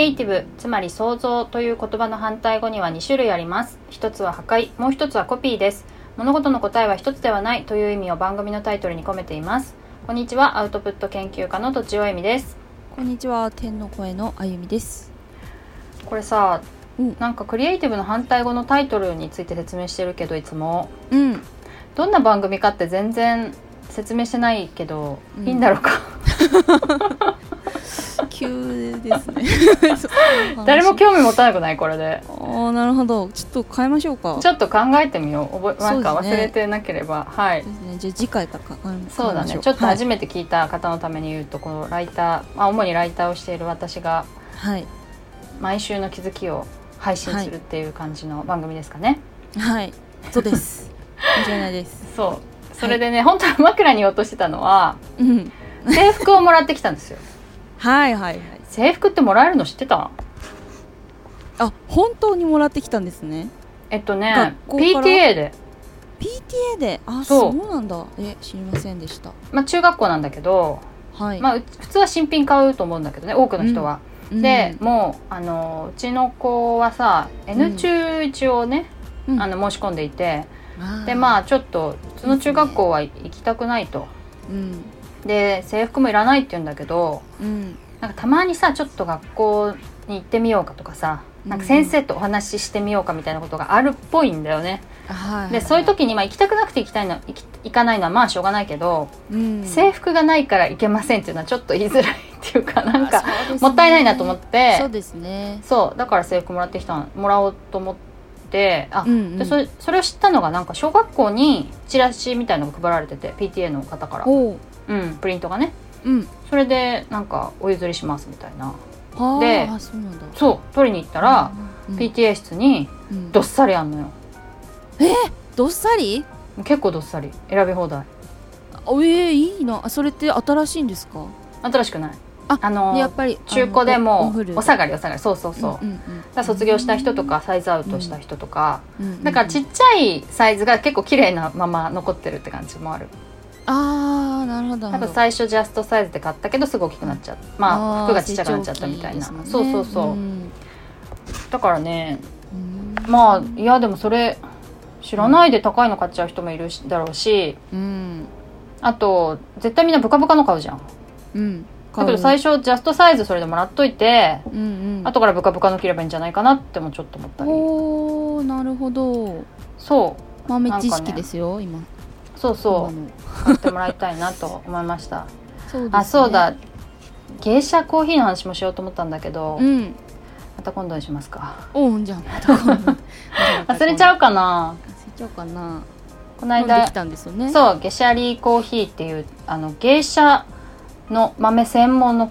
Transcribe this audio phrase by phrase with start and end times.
[0.00, 3.78] エイティブつまり創造という言葉の反対語には2種類あります。
[3.90, 5.84] 一つは破壊もう一つはコピーです。
[6.16, 9.74] 物事の答えは一つではないという意味を番組のタイトルに込めています。
[10.06, 12.56] こんにちはアウトプット研究家のとちおえみです。
[12.96, 15.12] こんにちは天の声のあゆみです。
[16.06, 16.62] これさ
[16.98, 17.16] うん。
[17.20, 20.88] なんかクリエイティブの反対語のタイトルについて説明してるけどいつも。
[21.10, 21.42] うん。
[21.94, 23.52] どんな番組かって全然
[23.90, 25.46] 説明してないけど、うん。
[25.46, 25.90] いいんだろうか？
[28.40, 29.44] 急ですね。
[30.66, 32.22] 誰も興味持たなくないこれで。
[32.28, 33.28] ああなるほど。
[33.28, 34.38] ちょっと変えましょうか。
[34.40, 35.56] ちょっと考えてみよう。
[35.56, 37.62] 覚えなんか忘れてなければ、はい。
[37.62, 37.96] ですね。
[37.98, 39.58] じゃあ次回から考えそうだね。
[39.58, 44.26] ちょっと初めめて聞いた方のために言うと、このライター、まあ、主にライターをしている私が
[44.56, 44.86] はい。
[45.60, 46.66] 毎週の気づきを
[46.98, 49.20] 配信するっていう感じの番組ですかね、
[49.56, 49.92] はい。
[50.32, 50.90] そうです。
[51.46, 52.14] 間違いないです。
[52.16, 52.40] そ
[52.72, 52.76] う。
[52.76, 55.52] それでね、本当は枕に言おうとしてたのはうん。
[55.88, 57.18] 制服をもらってきたんですよ
[57.80, 58.60] はいはいはい。
[58.64, 60.10] 制服ってもらえるの知ってた？
[61.58, 63.48] あ本当にもらってきたんですね。
[63.88, 65.52] えっとね PTA で、
[66.18, 67.00] PTA で？
[67.06, 68.06] あそそううなんだ。
[68.18, 69.32] え知りませんでした。
[69.50, 70.80] まあ、中学校なんだけど、
[71.14, 74.42] はい、まあ、う普通は新品買うと思うんだけどね多くの人は、うん。
[74.42, 78.90] でもうあのうちの子はさ N 中一応ね、
[79.26, 79.42] うん。
[79.42, 80.44] あの申し込んでいて、
[81.06, 84.06] でまあちょっとその中学校は行きたくないと。
[84.50, 84.84] うん
[85.24, 89.74] で制服もいらないって言うんだけどうんなんかたまにさちょっと学校
[90.08, 99.64] に行ってみようかとかさなんか先生とお話ししてみようかみたいなことがあるっぽいんだよね、はいでそういう時にまあ行きたくなくて行きたいの行き行かないのはまあしょうがないけど、うん。
[99.64, 103.28] 制服がないから行けませんっていうのはちょっと言いづらいっていうかなんかね。
[103.60, 104.76] もったいないなと思って。
[104.78, 105.60] そうですね。
[105.62, 107.96] そうだから制服もらってきたもらおうと思っ
[108.50, 109.38] てあ、うんうん。
[109.38, 114.56] でそれそれを知ったのがなんか小学校にチラシみたいのが配られてて PTA の方から、お
[114.90, 115.72] ううん、プリントがね。
[116.04, 116.28] うん。
[116.50, 118.74] それでなんかお譲りしますみたいな。
[119.16, 120.24] はあであそうなんだ。
[120.34, 121.52] そう取りに行ったら、
[121.88, 123.32] うん PTA 室にうん。
[123.32, 124.06] どっさりあんのよ。
[125.56, 126.24] どっさり？
[126.64, 127.30] 結構どっさり。
[127.48, 128.00] 選び放題。
[128.00, 128.04] あ
[128.86, 129.80] えー、いいな。
[129.82, 131.26] あそれって新しいんですか？
[131.62, 132.12] 新しくない。
[132.48, 135.20] ああのでやっぱり中古でもお下がりお下がり。
[135.20, 136.00] そうそうそう、うん
[136.36, 139.06] うん卒業した人とかサイズアウトした人とか、うん。
[139.06, 143.08] うんうんだからちっちゃいサイズが結構綺麗なまま残ってるって感じもある
[143.66, 147.42] ああなるほど多分最初ジャストサイズで買ったけどすぐ大きくなっちゃった。
[147.58, 150.50] まあー服がちっちゃくなっちゃったみたいな、成長期ですそうそうそう、ん
[151.50, 152.18] だからね
[152.52, 153.10] うん。
[153.10, 154.38] まあいやでもそれ
[155.02, 158.26] 知らないで高いの買っちゃう人もいるしだろうしうん。
[158.80, 160.80] あと絶対みんなブカブカの買うじゃん。
[161.34, 161.66] うん。
[161.94, 165.02] だけど最初ジャストサイズそれでもらっといてうんうん。
[165.04, 167.50] 後からブカブカの着ればいいんじゃないかなってもちょっと思ったり。
[167.50, 169.44] おおなるほど。
[169.78, 170.48] そう。
[170.48, 171.78] 豆知識ですよ、今
[172.40, 173.44] そうそう。
[173.44, 175.26] 買ってもらいたいなと思いました。
[175.68, 175.90] そうね。
[175.92, 176.54] あそうだ。
[177.42, 179.94] 芸者コーヒーの話もしようと思ったんだけど、うん。
[180.56, 181.68] また今度にしますか。
[181.74, 182.96] おうんじゃあまた今度
[183.72, 184.74] 忘れちゃううかな。
[184.74, 185.82] 忘れちゃうかな。
[186.40, 187.50] この間飲んできたんですよね。
[187.52, 190.46] そうゲシャリーコーヒーっていうあの芸者
[191.10, 192.30] の豆専門の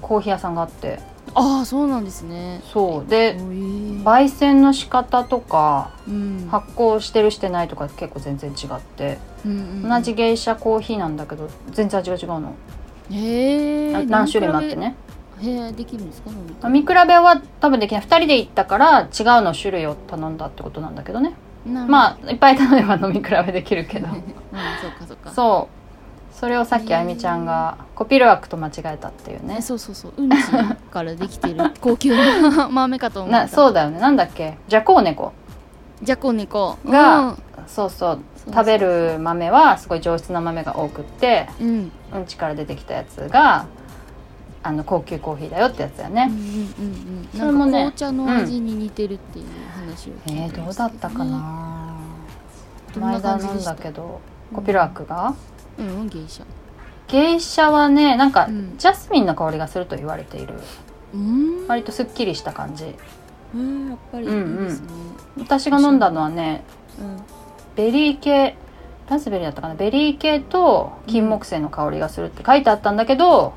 [0.00, 1.00] コーヒー屋さんがあって
[1.34, 2.60] ああそうなんですね。
[2.72, 3.08] そう。
[3.10, 6.48] で焙煎の仕方とかうん。
[6.50, 9.54] 発酵してるしてないとか結構全然違って、うんう
[9.86, 12.54] ん同じ芸者コーヒーなんだけど全然味が違うの、
[13.10, 14.94] へえ何種類もあってね。
[15.40, 16.30] へえできるんですか？
[16.68, 18.02] 飲み比べは多分できない。
[18.02, 19.08] 2人で行ったから違う
[19.42, 21.32] の種類を頼んだってことなんだけどね。
[21.66, 24.08] まあいっぱい頼めば飲み比べできるけど。
[24.08, 24.20] あ うん
[24.80, 25.30] そうかそうか。
[25.30, 25.79] そう
[26.40, 29.56] それをさっきあゆみちゃんがコピールワークと間違えたっていうね。
[29.58, 30.36] えそうそうそううんち
[30.90, 33.42] からできてる高級な 豆かと思った。
[33.42, 34.00] なそうだよね。
[34.00, 34.56] なんだっけ？
[34.66, 35.32] ジャコウネコ
[36.02, 37.36] じゃこ猫が
[37.66, 41.68] そうそうそう食べる豆はすごい上質な豆が多くってうん。
[41.68, 43.66] うんうんちから出てきたやつが
[44.62, 46.48] あの高級コーヒーだよってやつだよね、うんうんうん
[47.34, 47.38] うん。
[47.38, 49.44] それもねなんか紅茶の味に似てるっていう
[49.86, 51.94] 話を聞えー、どういてましたけねだったかな、
[52.94, 53.74] どんな前田飲ん感じでした？
[53.74, 54.20] だけど
[54.54, 55.34] コピールワークが、
[55.80, 56.44] うん芸者
[57.08, 58.76] 芸者はねなんか、うん。
[58.78, 60.54] ジャスミンの香りがすると言われている。
[61.14, 61.66] うん。
[61.66, 62.94] 割とすっきりした感じ。
[63.54, 64.36] うんやっぱりいいうん。
[64.36, 64.86] うんですね。
[65.38, 66.62] 私が飲んだのはね
[67.00, 67.16] うん。
[67.76, 68.56] ベリー系
[69.08, 69.74] ラズベリーだったかな。
[69.74, 73.54] ベリー系と金木犀の香りがするって書いてあったんだけど、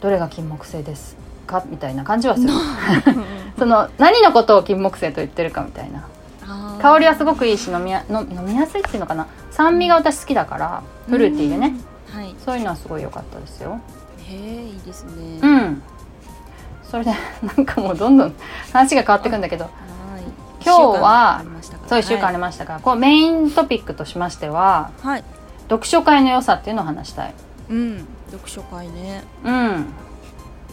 [0.00, 1.16] どれが金木犀です
[1.48, 1.64] か？
[1.66, 2.50] みたいな感じはする。
[3.58, 6.06] その何のことを金木犀と言ってるかみたいな
[6.80, 9.26] 香りはすごくいいし飲みやの飲みやすいっていうのかな。
[9.50, 11.74] 酸味が私好きだからフルーティーでね。
[11.84, 12.34] うんはい。
[12.44, 13.80] そういうのはすごい良かったですよ。
[14.18, 15.38] へえいいですね。
[15.42, 15.82] うん。
[16.82, 17.12] それで
[17.56, 18.34] なんかもうどんどん
[18.72, 19.64] 話が変わってくんだけど。
[19.64, 19.72] はい。
[20.64, 21.42] 今日は
[21.86, 25.24] そういう一週間ありましたが、こうメイントピックとしましてははい。
[25.68, 27.34] 読書会の良さっていうのを話したい。
[27.70, 28.06] うん。
[28.30, 29.22] 読書会ね。
[29.44, 29.86] うん。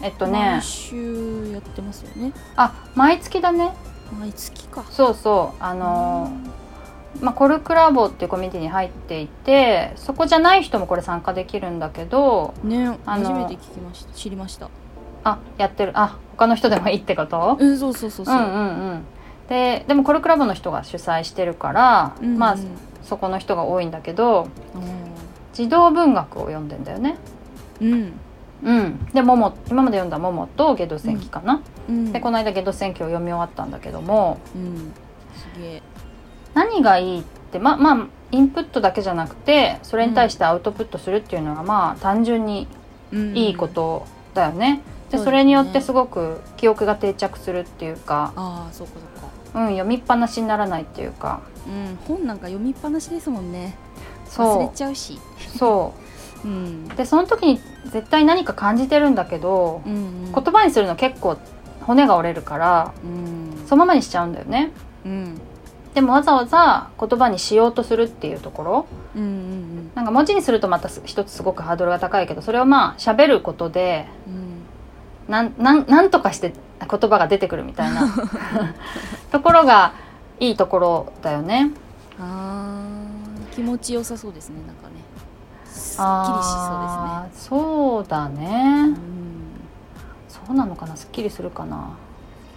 [0.01, 0.53] えっとね。
[0.53, 2.33] 毎週やってますよね。
[2.55, 3.73] あ毎月だね
[4.11, 4.83] 毎月か。
[4.89, 5.63] そうそう。
[5.63, 6.57] あのー
[7.21, 14.13] まあ、コルクラボっていうコミュニティに入っていてそこじゃない人もこれ参加できるんだけどねあの初めて聞きました。
[14.13, 14.69] 知りました。
[15.23, 15.93] あやってる。
[15.95, 17.57] あ他の人でもいいってこと？
[17.59, 18.35] うんそうそうそうそう。
[18.35, 19.03] うんうんうん。
[19.49, 22.37] ででもコルクラボの人が主催してるから、うんうん。
[22.37, 22.57] まあ
[23.03, 24.47] そこの人が多いんだけどう
[25.53, 27.17] 児童文学を読んでんだよね。
[27.81, 28.11] ん
[28.63, 29.05] うん。
[29.13, 32.11] でもも今まで読んだ「もも」と「ゲド戦記」かな、うん。
[32.11, 34.39] でこの間「ゲド戦記」を読み終わったんだけども。
[34.55, 34.93] うん。
[35.35, 35.81] すげえ。
[36.53, 42.67] 何がいいってままあインプットだけじゃなくてそれに対してアウトプットするっていうのは、まあ単純に
[43.11, 44.81] いいことだよね。
[45.09, 45.25] でそうですね。
[45.25, 49.59] それによってすごく記憶が定着するっていうか、ああそうかそうか。
[49.59, 51.41] うん、読みっぱなしにならないっていうか。
[51.67, 51.97] うん。
[52.07, 53.75] 本なんか読みっぱなしですもんね。
[54.27, 55.19] 忘それちゃうし。
[55.53, 56.06] うそう
[56.45, 56.89] ん。
[56.91, 59.97] うでその時に絶対何か感じてるんだけどうんう
[60.29, 60.31] ん。
[60.33, 61.37] 言葉にするの結構
[61.81, 63.65] 骨が折れるからうん。
[63.67, 64.71] そのままにしちゃうんだよね。
[65.05, 65.41] うん。
[65.93, 68.85] でもわざわざ言葉にしようとするっていうところ。
[69.15, 75.31] うんうんなんか文字にするとまたす一つすごくハードルが高いけどそれをまあ喋ることでうん。
[75.31, 78.07] なんなんなんとかして言葉が出てくるみたいな。
[79.31, 79.93] ところが
[80.39, 81.71] いいところだよね。
[82.19, 84.95] あー気持ちよさそうですねなんかね
[85.77, 89.07] すっきりしそうあーそうだね、ですね
[90.27, 90.95] そうなのかな？
[90.97, 91.97] すっきりするかな？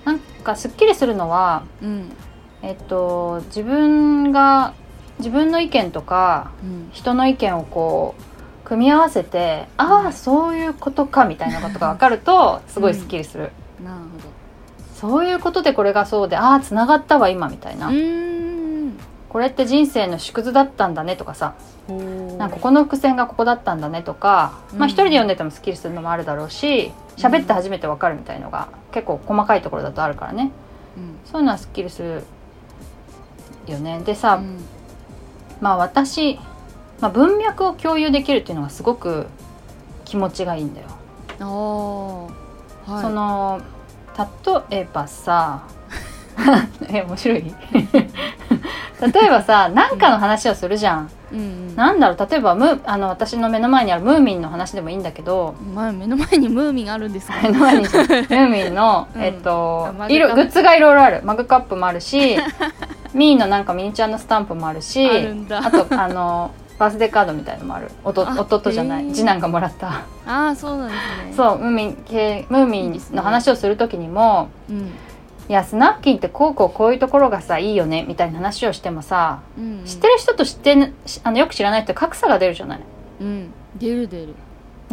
[0.05, 2.13] なんかすっきりするのはうん。
[2.63, 4.75] えっと自分が
[5.19, 6.91] 自分の意見とかうん。
[6.93, 8.23] 人の意見をこう
[8.67, 13.51] 組み合わせてああそういうことかみたいなことが分かるとすごいすっきりする、
[13.81, 13.85] うん。
[13.87, 13.99] なる
[14.95, 17.91] そういうことでこれがそうでああつながったわ今みたいな、
[19.31, 21.55] これって人生の縮図だったんだねとかさ
[22.41, 30.51] なんかここの伏線がここだったんだねとか、まあうん一人で読んでてもすっきりするのもあるだろうし喋って初めてわかるみたいのが結構細かいところだとあるからね。
[30.97, 31.19] うん。
[31.31, 32.25] そういうのはすっきりする
[33.67, 34.01] よね。
[34.01, 34.57] でさ、うん。
[35.61, 36.41] まあ私、
[37.01, 39.27] まあ、文脈を共有できるっていうのがすごく
[40.07, 40.87] 気持ちがいいんだよ。
[42.87, 43.03] はい。
[43.03, 43.61] その
[44.71, 45.63] 例えばさ
[46.89, 47.55] え面白い？
[49.01, 51.11] 例えばさ何かの話をするじゃん。
[51.33, 51.77] うんうん。
[51.77, 59.23] なんだろう例えばムあの私の目の前にあるムーミンの話でもいいんだけどまあ目の前にムーミンあるんですか目の前に ムーミンの、うん。
[59.23, 60.13] えっとあマグカップ。
[60.15, 61.21] 色グッズがいろいろある。
[61.25, 62.39] マグカップもあるし
[63.15, 65.09] ミーのなんかミニチュアのスタンプもあるし
[65.51, 67.91] あとあのバースデーカードみたいのもある。
[68.05, 69.05] 弟じゃない。
[69.05, 69.15] へー。
[69.15, 69.89] 次男がもらった。
[70.27, 71.33] ああそうなんですね。
[71.37, 74.93] そうムーミン系ムーミンの話をする時にもうん
[75.51, 80.93] いやスナフキンってこうこうこういうところがさいいよねみたいな話をしてもさうん知ってる人と知って
[81.25, 82.81] あのよく知らない人格差が出るじゃない？
[83.21, 83.51] うん。
[83.77, 84.35] 出る出る。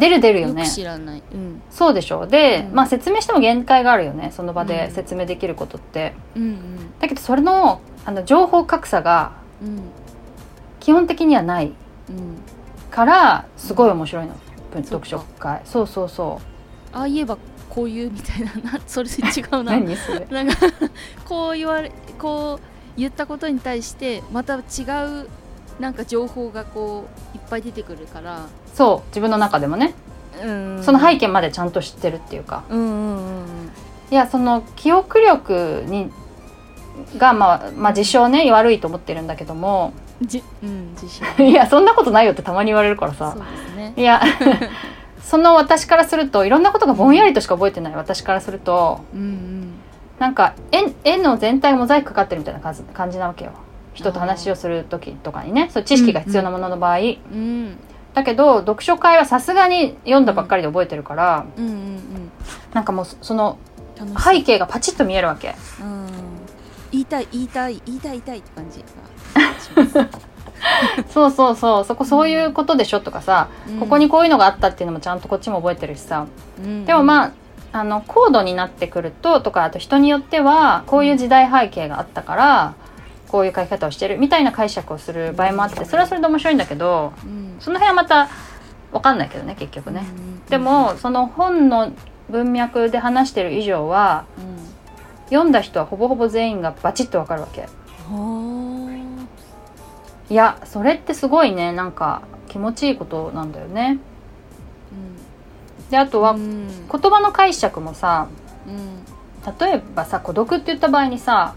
[0.00, 0.62] 出る出るよね。
[0.62, 1.22] よく知らない。
[1.32, 1.62] うん。
[1.70, 2.26] そうでしょ？
[2.26, 2.74] で、うん。
[2.74, 4.90] まあ説明しても限界があるよねその場でうん。
[4.92, 6.98] 説明できることって、うんうん。
[6.98, 9.80] だけどそれのあの情報格差がうん。
[10.80, 11.66] 基本的にはない。
[11.66, 12.38] うん。
[12.90, 14.34] からすごい面白いの、
[14.72, 15.06] 文そっか。
[15.06, 15.60] 読書会。
[15.64, 16.40] そうそうそ
[16.92, 17.38] ああ言えば
[17.68, 19.12] こういうみたいなな それ違
[19.52, 19.86] ううななん
[20.48, 20.56] か
[21.24, 24.58] こう言われこう言ったことに対してまた違
[25.22, 25.28] う
[25.78, 29.94] なんか情報がこういっぱい出てくるから、そう自分の中でもね。
[30.42, 30.82] うん。
[30.82, 32.64] その背景までちゃんと知ってるっていうか。
[32.68, 33.72] うんうんうん
[34.10, 36.10] いやその記憶力に
[37.18, 39.92] がまあ、まあ、自称ね悪いと思ってるんだけども。
[40.22, 43.32] じうん自信 いやそんなことないよってたまに言われるからさ。
[43.36, 43.92] そうですね。
[43.96, 44.20] いや
[45.28, 49.00] その私からするといろんなことがぼんやりとしか覚えてない私からすると。
[49.12, 49.72] うんうん。
[50.18, 53.52] なんか絵絵の全体がモザイクかかってるみたいな感じ感じなわけよ。
[53.92, 55.68] 人と話をする時とかにね。
[55.70, 57.02] そう知識が必要なものの場合、う
[57.36, 57.76] ん
[58.14, 62.00] だけど読書会はさすがに読んだばっかりで覚えてるから、うんうんうん。
[62.72, 63.58] なんかもうそその
[64.18, 65.54] 背景がパチッと見えるわけ。
[65.82, 66.06] うん。
[66.90, 70.18] 言いたい言いたい言いたい言いたいって感じがします
[71.10, 71.84] そうそうそう。
[71.84, 73.80] そこそういうことでしょとかさ、うん。
[73.80, 76.26] ここにこういうのがあったっていうのもちゃんとこっちも覚えてるしさ、
[76.58, 76.84] うん。
[76.84, 77.30] でもまあ
[77.70, 82.74] あの高度になってくるととかあと人によってはこういう時代背景があったから
[83.28, 87.56] こういう書き方をしてるみたいな解釈をする場合もあってそれはそれで面白いんだけどうん。
[87.60, 88.28] その辺はまた
[88.90, 90.06] 分かんないけどね結局ね。
[90.08, 91.90] うんでもその本の
[92.30, 94.68] 文脈で話してる以上はうん。
[95.28, 97.68] 読んだ人はほぼほぼ全員がバチッと分かるわけ。
[100.28, 101.72] はいやそれってすごいね。
[101.72, 103.98] なんか気持ちいいことなんだよね。
[105.90, 106.68] であとはうん。
[106.68, 108.28] 言葉の解釈もさ
[108.66, 109.04] うん。
[109.58, 111.54] 例えばさ孤独って言った場合にさ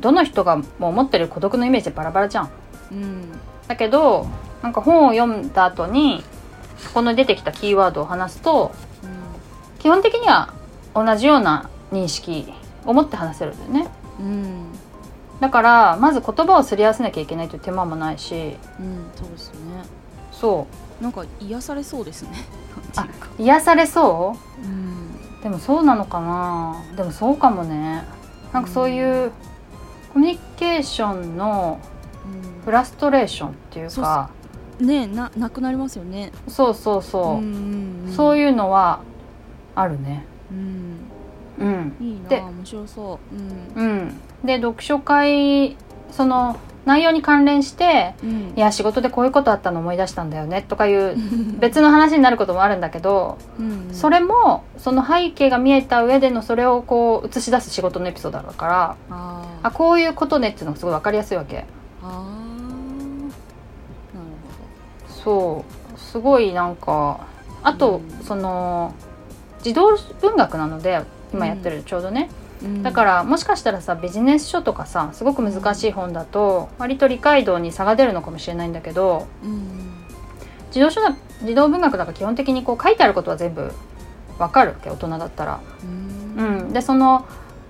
[0.00, 2.50] どの人がもう持ってる孤独のイメージバラバラじゃん。
[2.92, 3.32] うん。
[3.68, 4.26] だけど
[4.62, 6.24] なんか本を読んだ後に
[6.78, 9.80] そこの出てきたキーワードを話すとうん。
[9.80, 10.54] 基本的には
[10.94, 12.50] 同じような認識
[12.86, 13.90] を持って話せるんだよね。
[14.20, 14.83] うん
[15.44, 18.56] だからまず言葉をすり合わせなきゃいけないという手間もないし。
[18.80, 19.84] うんそうですよね。
[20.32, 20.66] そ
[21.02, 22.30] なんか癒されそうですね。
[22.96, 23.28] なんていうか。
[23.38, 24.66] う癒されそう？
[24.66, 25.10] ん。
[25.40, 26.82] うでもそうなのかな？
[26.96, 28.04] でもそうかもね。
[28.54, 29.32] なんかそういう
[30.14, 31.78] コミュニケーションの
[32.64, 34.30] フラストレーションっていうか。
[34.78, 36.32] うんねななくなりますよね。
[36.48, 39.00] そうそうそう、んそういうのは
[39.74, 40.24] あるね。
[40.50, 40.96] うん。
[41.58, 41.96] うん。
[42.00, 43.36] いいでな面白そう。
[43.76, 43.84] うん。
[43.84, 45.76] うんで読書会
[46.10, 48.52] その内容に関連してうん。
[48.56, 51.16] いや仕事でこういうことあったの思い出したんだよねとかいう
[51.58, 61.64] 別の話になることもあるんだけど、うんそれもその背景が見えた上でのそれをこう映し出す仕事のエピソードだからああこういうことねっていうのがすごい分かりやすいわけ。
[65.24, 65.98] そう。
[65.98, 67.18] すごいなんか
[67.62, 68.24] あと、うん。
[68.24, 68.92] その
[69.62, 71.00] 児童文学なので
[71.32, 72.28] 今やってる、ちょうどね
[72.64, 72.82] うん。
[72.82, 79.94] だからもしかしたらさビジネス書とかさすごく難しい本だと割と理解度に差が出るのかもしれないんだけどうん
[80.72, 83.72] 児童書だ児童文学だから基本的にこう書いてあることは全部
[84.38, 85.60] わかるわけ大人だったら。
[85.84, 85.86] う
[86.40, 87.24] うんん、でその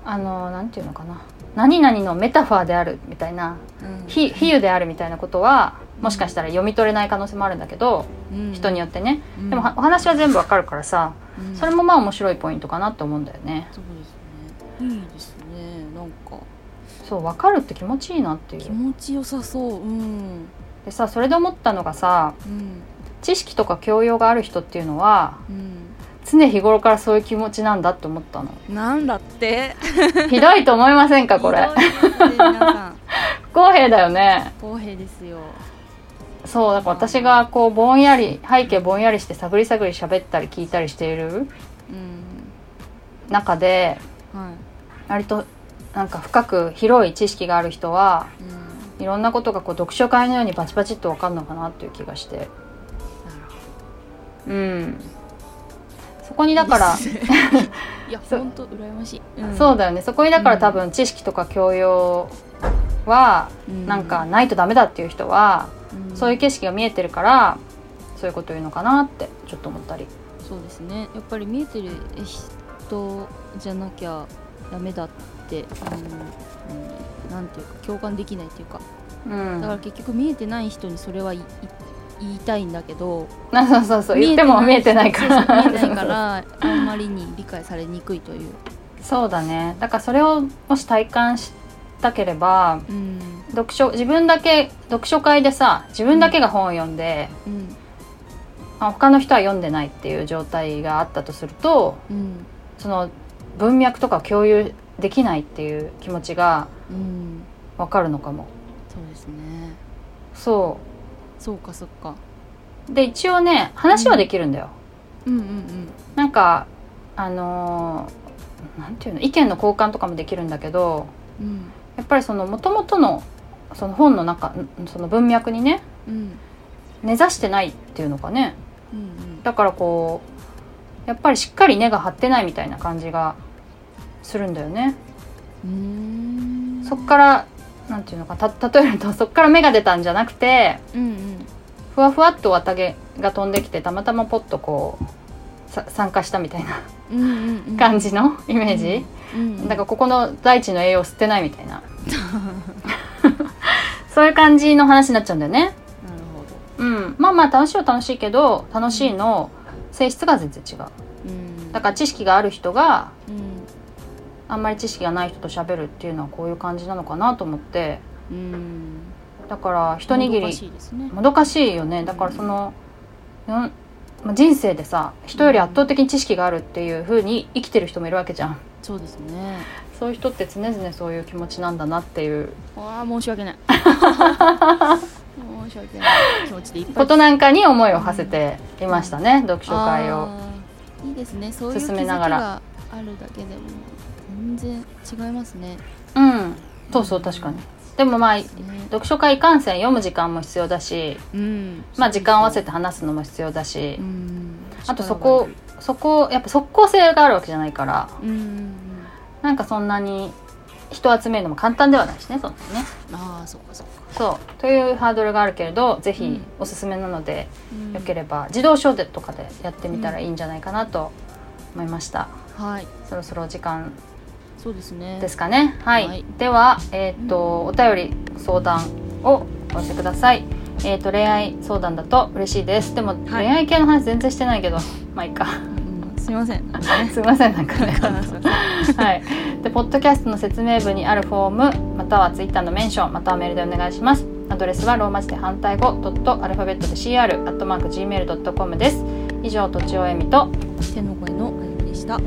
[0.06, 1.20] あのなんていうのかな。
[1.54, 4.08] 何々のメタファーであるみたいなうん。
[4.08, 8.52] 比比喩であるみたいなことはもしかしたら読み取れない可能性もあるんだけどうん。
[8.52, 9.20] 人によってね。
[9.38, 9.50] うん。
[9.50, 11.56] でもはお話は全部わかるからさうん。
[11.56, 13.68] それもまあ面白いポイントかなと思うんだよね。
[13.72, 13.84] そう
[14.80, 15.84] いいですね。
[15.94, 16.42] なんか。
[17.04, 18.62] そう分かるって気持ちいいなっていう。
[18.62, 19.74] 気持ちよさそう。
[19.76, 20.46] うん。
[20.84, 22.82] でさそれで思ったのがさうん。
[23.22, 25.72] 知識とか教養がある人っていうのはうん。
[26.24, 28.50] 常日頃からそういう気持ちなんだって思ったの。
[28.68, 29.76] なんだって。
[30.30, 31.68] ひどいと思いませんかこれ？
[33.42, 34.52] 不公平だよね。
[34.60, 35.38] 公平ですよ。
[36.46, 41.46] そうだから私がこうぼんやり背景ぼんやりして探り探り喋ったり聞いたりしているうん。
[43.30, 43.98] 中で
[44.34, 44.52] はい
[45.08, 45.44] 割と
[45.94, 48.64] なんか深く広い知識がある人はうん
[49.00, 52.49] いろんなことがこう読書会のようにバチバチっと分かるのかなっていう気がして。
[54.46, 55.00] うん。
[56.23, 59.23] そこにだからいいや 本当羨ましい、
[59.58, 60.02] そうだよね。
[60.02, 62.28] そこにだから多分知識とか教養
[63.04, 63.87] はうん。
[63.87, 65.66] なんかないとダメだっていう人は
[66.11, 66.16] うん。
[66.16, 67.58] そういう景色が見えてるから
[68.16, 70.06] そういうこと言うのかなってちょっと思ったり。
[70.49, 71.08] そうですね。
[71.14, 71.90] やっぱり見えてる
[72.87, 74.25] 人じゃなきゃ
[74.74, 75.08] ダメだっ
[75.48, 75.66] て、うん
[77.26, 78.80] うん、なんていうか共感できないっていうか。
[79.26, 79.60] うん。
[79.60, 81.42] だから結局見えてない人にそれは言
[82.34, 84.20] いたいんだけどな そうそうそう。
[84.20, 85.36] 言っても見えてないから。
[85.36, 88.50] そうそう見えてないからあんまりに理解されにくいという、
[89.00, 89.76] そうだね。
[89.78, 91.52] だからそれをもし体感し
[92.02, 93.20] たければうん。
[93.52, 97.76] 読書自分だけ読書会でさ自分だけが本を読んで、うん。
[98.80, 102.44] あ他の人は読んでないっていう状態があったとするとうん。
[102.78, 103.08] その
[103.58, 107.42] 文脈とか共有できないっていう気持ちがうん、
[107.78, 108.46] わかるのかも。
[108.88, 109.75] そうですね。
[110.34, 110.78] そ
[111.38, 112.14] そうかそっか。
[112.90, 114.68] うで一応ね話はできるんだよ、
[115.26, 115.38] うん。
[115.38, 116.66] うんなんか
[117.16, 121.06] あのーなんていうの意見の交換とかもできるんだけど
[121.40, 121.46] うん。
[121.46, 123.23] うんやっぱりその元々の
[123.73, 126.38] その本の中んその文脈にねうん。
[127.02, 128.54] 根ざしてないっていうのかね。
[128.92, 129.42] うん。
[129.42, 130.20] だからこ
[131.06, 133.37] うやっぱりしっかり根が張ってないみたいな感じが
[134.24, 134.96] するんだよね。
[136.88, 137.46] そっから
[137.88, 141.46] なんていうのかた例えるとそっから芽が出たんじゃなくてうんうん。
[141.94, 146.80] ふわふわっと綿毛が飛んできてたまたまポッとこうさ参加したみたいな
[147.12, 147.76] うんうんうん。
[147.76, 149.04] 感じのイメージ、
[149.34, 151.82] うんだからここの大地の栄養を吸ってないみたいな。
[154.14, 155.60] そういう感じの話になっちゃうんだよね。
[155.60, 155.74] なる
[156.78, 156.84] ほど。
[156.84, 159.50] うん、まあまあ楽しいは楽しいけど楽しいの
[159.90, 160.84] 性質が全然違う。
[161.26, 161.72] うん。
[161.72, 163.53] だから知識がある人がうん
[164.54, 167.99] あんまり知識がない人と喋るっていうのはこういう感じなのかなと思って。
[168.30, 168.99] うん。
[169.49, 171.11] だから一握もどかりしいですね。
[171.12, 172.04] もどかしいよね。
[172.04, 172.73] だからその、
[173.49, 173.73] よん
[174.25, 178.56] まあ人生でさ人より圧倒的に知識があるっていう風に生きてる人もいるわけじゃん。
[178.80, 179.58] そうですね。
[179.99, 182.50] そういう人って常々そういう気持ちなんだなっていう。
[182.76, 183.56] ああ申し訳ない。
[183.68, 183.76] 申
[185.70, 186.08] し訳ない。
[186.46, 190.28] 気持ちでいっぱいことなんかに思いを馳せていましたね、読書会を。
[191.04, 191.52] いいですね。
[191.52, 193.61] そういう気づき進めながらがあるだけでも
[194.44, 194.84] 全然
[195.26, 195.78] 違いますね。
[196.14, 196.54] うん。
[196.92, 197.56] そうそう確かに。
[197.96, 198.44] でもまあね
[198.90, 201.84] 読書会いかんせん読む時間も必要だしうん。
[201.96, 204.56] まあ時間を合わせて話すのも必要だし、うん。
[204.86, 205.48] あとそこ
[205.80, 208.74] そこやっぱ即効性があるわけじゃないからうんうんうん。
[209.42, 210.32] なんかそんなに
[210.90, 212.84] 人集めるのも簡単ではないしねそんなにね。
[213.12, 213.92] ああそっかそっか。
[214.12, 214.60] そう。
[214.60, 216.42] というハードルがあるけれどぜひうん。
[216.58, 217.92] おすすめなので、うん。
[217.92, 221.12] よければ自動書でとかでやってみたらいいんじゃないかなと
[221.74, 222.28] 思いました。
[222.56, 222.86] はい。
[223.08, 223.92] そろそろお時間
[224.64, 225.21] そうですね。
[225.21, 225.76] ですかね。
[225.85, 226.25] はい、はい。
[226.38, 228.80] ではえっ、とお便り相談
[229.23, 229.44] を
[229.75, 230.47] お寄せください。
[230.87, 232.94] えっ、と恋愛相談だと嬉しいです。
[232.94, 234.78] でも、恋愛系の話全然してないけど
[235.14, 235.47] まあいいか。
[236.14, 236.18] うん。
[236.18, 236.64] すみません。
[237.12, 237.92] すいません なんかね。
[238.97, 239.23] はい、
[239.62, 244.26] でポッドキャストの説明文にあるフォームまたはツイッターのメンションまたはメールでお願いします。
[244.49, 249.04] アドレスはローマ字で反対語ドットアルファベットで CR アットマーク Gmail.com です。
[249.42, 250.49] 以上とちおえみと
[250.94, 252.18] 手の声のあゆみでした